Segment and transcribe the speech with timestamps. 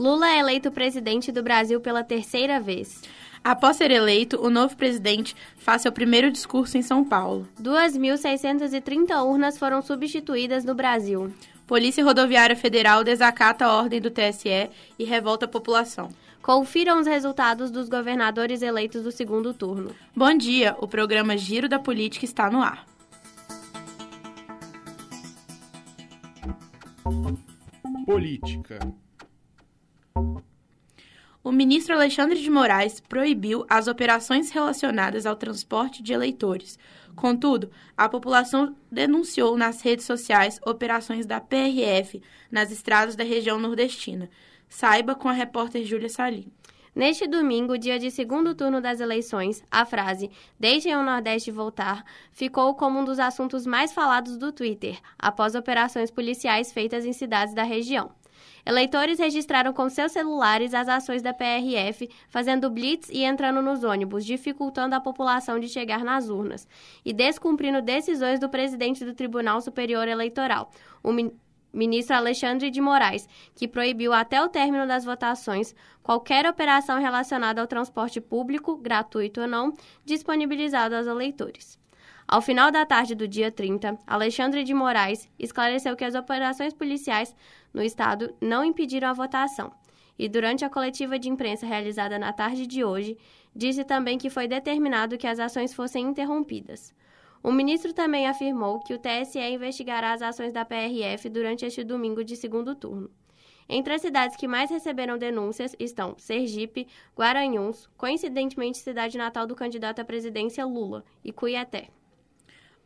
[0.00, 3.02] Lula é eleito presidente do Brasil pela terceira vez.
[3.44, 7.46] Após ser eleito, o novo presidente faz seu primeiro discurso em São Paulo.
[7.60, 11.30] 2.630 urnas foram substituídas no Brasil.
[11.66, 16.08] Polícia Rodoviária Federal desacata a ordem do TSE e revolta a população.
[16.40, 19.94] Confiram os resultados dos governadores eleitos do segundo turno.
[20.16, 22.86] Bom dia, o programa Giro da Política está no ar.
[28.06, 28.78] Política.
[31.50, 36.78] O ministro Alexandre de Moraes proibiu as operações relacionadas ao transporte de eleitores.
[37.16, 44.30] Contudo, a população denunciou nas redes sociais operações da PRF nas estradas da região nordestina.
[44.68, 46.52] Saiba com a repórter Júlia Salim.
[46.94, 52.76] Neste domingo, dia de segundo turno das eleições, a frase Deixem o Nordeste voltar ficou
[52.76, 57.64] como um dos assuntos mais falados do Twitter, após operações policiais feitas em cidades da
[57.64, 58.12] região.
[58.64, 64.24] Eleitores registraram com seus celulares as ações da PRF, fazendo blitz e entrando nos ônibus,
[64.24, 66.68] dificultando a população de chegar nas urnas
[67.04, 70.70] e descumprindo decisões do presidente do Tribunal Superior Eleitoral,
[71.02, 71.10] o
[71.72, 77.66] ministro Alexandre de Moraes, que proibiu até o término das votações qualquer operação relacionada ao
[77.66, 79.74] transporte público, gratuito ou não,
[80.04, 81.79] disponibilizado aos eleitores.
[82.32, 87.34] Ao final da tarde do dia 30, Alexandre de Moraes esclareceu que as operações policiais
[87.74, 89.72] no estado não impediram a votação.
[90.16, 93.18] E durante a coletiva de imprensa realizada na tarde de hoje,
[93.52, 96.94] disse também que foi determinado que as ações fossem interrompidas.
[97.42, 102.22] O ministro também afirmou que o TSE investigará as ações da PRF durante este domingo
[102.22, 103.10] de segundo turno.
[103.68, 106.86] Entre as cidades que mais receberam denúncias estão Sergipe,
[107.18, 111.88] Guaranhuns, coincidentemente cidade natal do candidato à presidência Lula, e Cuiaté.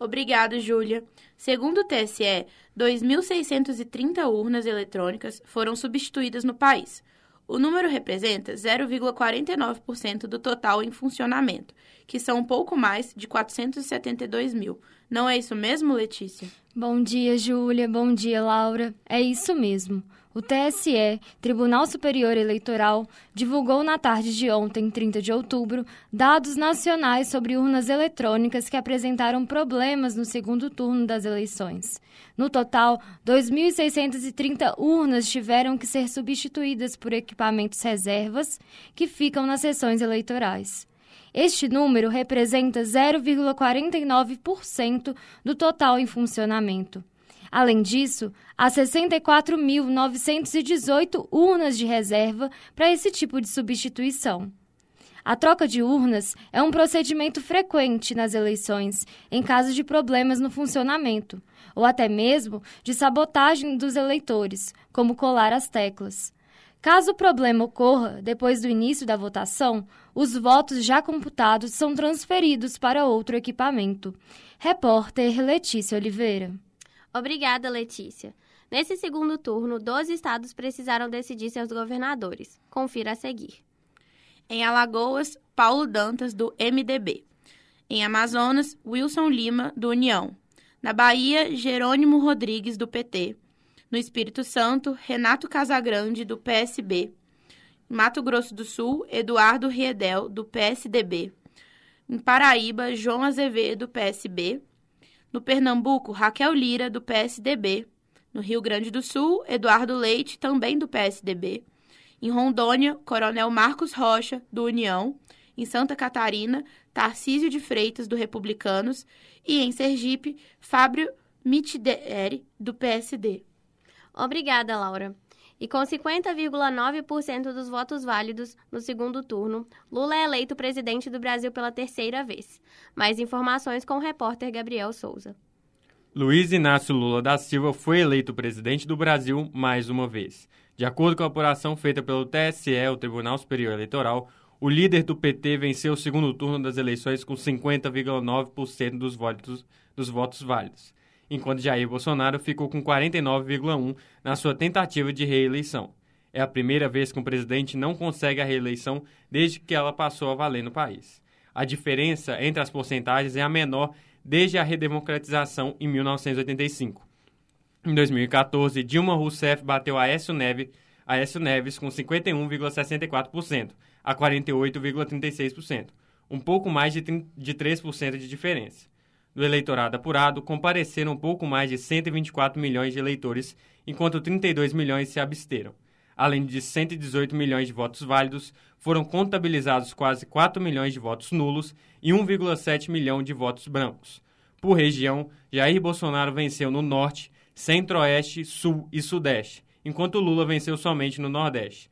[0.04, 1.02] Obrigado, Júlia.
[1.34, 2.46] Segundo o TSE,
[2.78, 7.02] 2.630 urnas eletrônicas foram substituídas no país.
[7.48, 11.74] O número representa 0,49% do total em funcionamento,
[12.06, 14.78] que são um pouco mais de 472 mil.
[15.08, 16.48] Não é isso mesmo, Letícia?
[16.76, 17.88] Bom dia, Júlia.
[17.88, 18.94] Bom dia, Laura.
[19.08, 20.02] É isso mesmo.
[20.34, 27.28] O TSE, Tribunal Superior Eleitoral, divulgou na tarde de ontem, 30 de outubro, dados nacionais
[27.28, 32.00] sobre urnas eletrônicas que apresentaram problemas no segundo turno das eleições.
[32.36, 38.58] No total, 2.630 urnas tiveram que ser substituídas por equipamentos reservas
[38.92, 40.84] que ficam nas sessões eleitorais.
[41.32, 47.04] Este número representa 0,49% do total em funcionamento.
[47.54, 54.50] Além disso, há 64.918 urnas de reserva para esse tipo de substituição.
[55.24, 60.50] A troca de urnas é um procedimento frequente nas eleições, em caso de problemas no
[60.50, 61.40] funcionamento,
[61.76, 66.34] ou até mesmo de sabotagem dos eleitores, como colar as teclas.
[66.82, 72.76] Caso o problema ocorra depois do início da votação, os votos já computados são transferidos
[72.76, 74.12] para outro equipamento.
[74.58, 76.52] Repórter Letícia Oliveira.
[77.16, 78.34] Obrigada, Letícia.
[78.68, 82.60] Nesse segundo turno, 12 estados precisaram decidir seus governadores.
[82.68, 83.64] Confira a seguir.
[84.48, 87.24] Em Alagoas, Paulo Dantas, do MDB.
[87.88, 90.36] Em Amazonas, Wilson Lima, do União.
[90.82, 93.36] Na Bahia, Jerônimo Rodrigues, do PT.
[93.88, 97.14] No Espírito Santo, Renato Casagrande, do PSB.
[97.88, 101.32] Em Mato Grosso do Sul, Eduardo Riedel, do PSDB.
[102.08, 104.60] Em Paraíba, João Azevedo, do PSB.
[105.34, 107.88] No Pernambuco, Raquel Lira, do PSDB.
[108.32, 111.64] No Rio Grande do Sul, Eduardo Leite, também do PSDB.
[112.22, 115.18] Em Rondônia, Coronel Marcos Rocha, do União.
[115.56, 119.04] Em Santa Catarina, Tarcísio de Freitas, do Republicanos.
[119.44, 121.12] E em Sergipe, Fábio
[121.44, 123.44] Mitideri, do PSD.
[124.14, 125.16] Obrigada, Laura.
[125.64, 131.50] E com 50,9% dos votos válidos no segundo turno, Lula é eleito presidente do Brasil
[131.50, 132.60] pela terceira vez.
[132.94, 135.34] Mais informações com o repórter Gabriel Souza.
[136.14, 140.46] Luiz Inácio Lula da Silva foi eleito presidente do Brasil mais uma vez.
[140.76, 144.28] De acordo com a apuração feita pelo TSE, o Tribunal Superior Eleitoral,
[144.60, 149.64] o líder do PT venceu o segundo turno das eleições com 50,9% dos votos,
[149.96, 150.92] dos votos válidos
[151.34, 155.92] enquanto Jair Bolsonaro ficou com 49,1% na sua tentativa de reeleição.
[156.32, 160.30] É a primeira vez que um presidente não consegue a reeleição desde que ela passou
[160.30, 161.22] a valer no país.
[161.54, 163.94] A diferença entre as porcentagens é a menor
[164.24, 167.06] desde a redemocratização em 1985.
[167.84, 170.68] Em 2014, Dilma Rousseff bateu Aécio Neves,
[171.06, 173.70] Aécio Neves com 51,64%
[174.02, 175.88] a 48,36%,
[176.30, 178.93] um pouco mais de 3% de diferença
[179.34, 185.18] do eleitorado apurado compareceram pouco mais de 124 milhões de eleitores, enquanto 32 milhões se
[185.18, 185.74] absteram.
[186.16, 191.74] além de 118 milhões de votos válidos, foram contabilizados quase 4 milhões de votos nulos
[192.00, 194.22] e 1,7 milhão de votos brancos.
[194.60, 201.20] Por região, Jair Bolsonaro venceu no Norte, Centro-Oeste, Sul e Sudeste, enquanto Lula venceu somente
[201.20, 201.90] no Nordeste.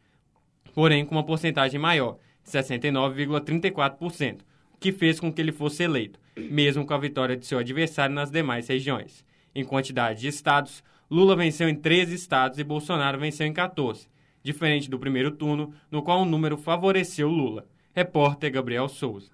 [0.74, 4.40] Porém, com uma porcentagem maior, 69,34%,
[4.72, 8.14] o que fez com que ele fosse eleito, mesmo com a vitória de seu adversário
[8.14, 9.24] nas demais regiões.
[9.54, 14.08] Em quantidade de estados, Lula venceu em 13 estados e Bolsonaro venceu em 14,
[14.42, 17.66] diferente do primeiro turno, no qual o número favoreceu Lula.
[17.94, 19.30] Repórter Gabriel Souza.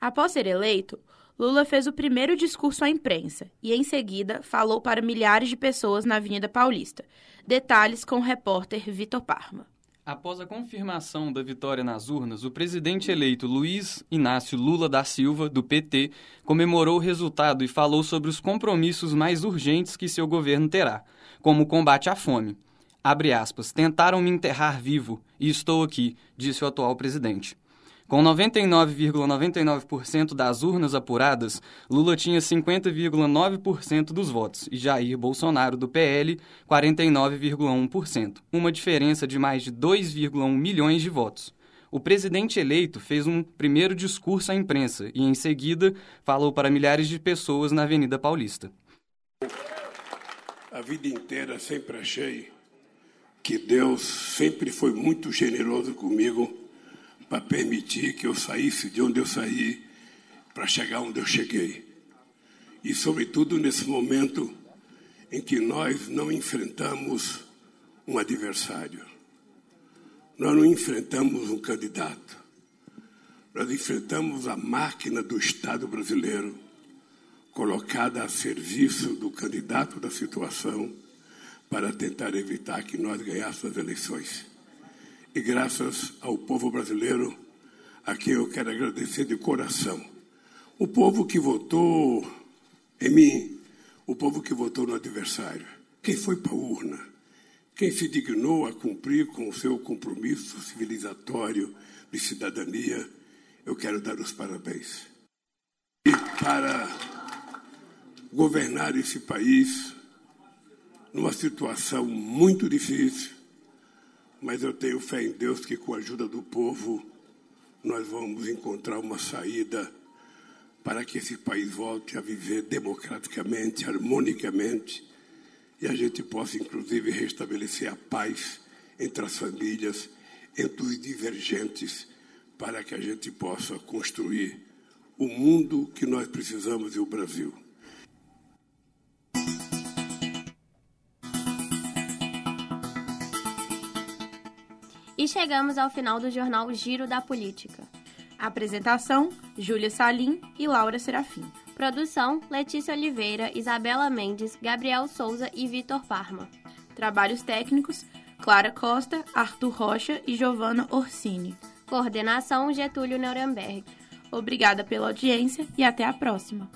[0.00, 0.98] Após ser eleito,
[1.38, 6.04] Lula fez o primeiro discurso à imprensa e, em seguida, falou para milhares de pessoas
[6.04, 7.04] na Avenida Paulista.
[7.46, 9.66] Detalhes com o repórter Vitor Parma.
[10.04, 15.48] Após a confirmação da vitória nas urnas, o presidente eleito Luiz Inácio Lula da Silva,
[15.48, 16.10] do PT,
[16.44, 21.04] comemorou o resultado e falou sobre os compromissos mais urgentes que seu governo terá,
[21.40, 22.58] como o combate à fome.
[23.40, 27.56] Aspas, tentaram me enterrar vivo e estou aqui, disse o atual presidente.
[28.12, 36.38] Com 99,99% das urnas apuradas, Lula tinha 50,9% dos votos e Jair Bolsonaro, do PL,
[36.70, 41.54] 49,1%, uma diferença de mais de 2,1 milhões de votos.
[41.90, 47.08] O presidente eleito fez um primeiro discurso à imprensa e, em seguida, falou para milhares
[47.08, 48.70] de pessoas na Avenida Paulista.
[50.70, 52.50] A vida inteira sempre achei
[53.42, 56.60] que Deus sempre foi muito generoso comigo
[57.32, 59.82] para permitir que eu saísse de onde eu saí
[60.52, 61.82] para chegar onde eu cheguei.
[62.84, 64.52] E, sobretudo, nesse momento
[65.30, 67.40] em que nós não enfrentamos
[68.06, 69.02] um adversário,
[70.36, 72.36] nós não enfrentamos um candidato,
[73.54, 76.54] nós enfrentamos a máquina do Estado brasileiro
[77.52, 80.94] colocada a serviço do candidato da situação
[81.70, 84.51] para tentar evitar que nós ganhássemos as eleições
[85.34, 87.36] e graças ao povo brasileiro,
[88.04, 90.04] a quem eu quero agradecer de coração.
[90.78, 92.26] O povo que votou
[93.00, 93.60] em mim,
[94.06, 95.66] o povo que votou no adversário,
[96.02, 97.00] quem foi para a urna,
[97.74, 101.74] quem se dignou a cumprir com o seu compromisso civilizatório
[102.10, 103.08] de cidadania,
[103.64, 105.06] eu quero dar os parabéns.
[106.06, 106.88] E para
[108.32, 109.94] governar esse país
[111.12, 113.41] numa situação muito difícil,
[114.42, 117.00] mas eu tenho fé em Deus que, com a ajuda do povo,
[117.82, 119.90] nós vamos encontrar uma saída
[120.82, 125.08] para que esse país volte a viver democraticamente, harmonicamente,
[125.80, 128.60] e a gente possa, inclusive, restabelecer a paz
[128.98, 130.10] entre as famílias,
[130.58, 132.08] entre os divergentes,
[132.58, 134.60] para que a gente possa construir
[135.16, 137.54] o mundo que nós precisamos e o Brasil.
[145.16, 147.82] E chegamos ao final do jornal Giro da Política.
[148.38, 151.44] Apresentação: Júlia Salim e Laura Serafim.
[151.74, 156.48] Produção: Letícia Oliveira, Isabela Mendes, Gabriel Souza e Vitor Parma.
[156.94, 158.04] Trabalhos técnicos:
[158.40, 161.56] Clara Costa, Arthur Rocha e Giovana Orsini.
[161.86, 163.84] Coordenação: Getúlio Nuremberg.
[164.30, 166.70] Obrigada pela audiência e até a próxima.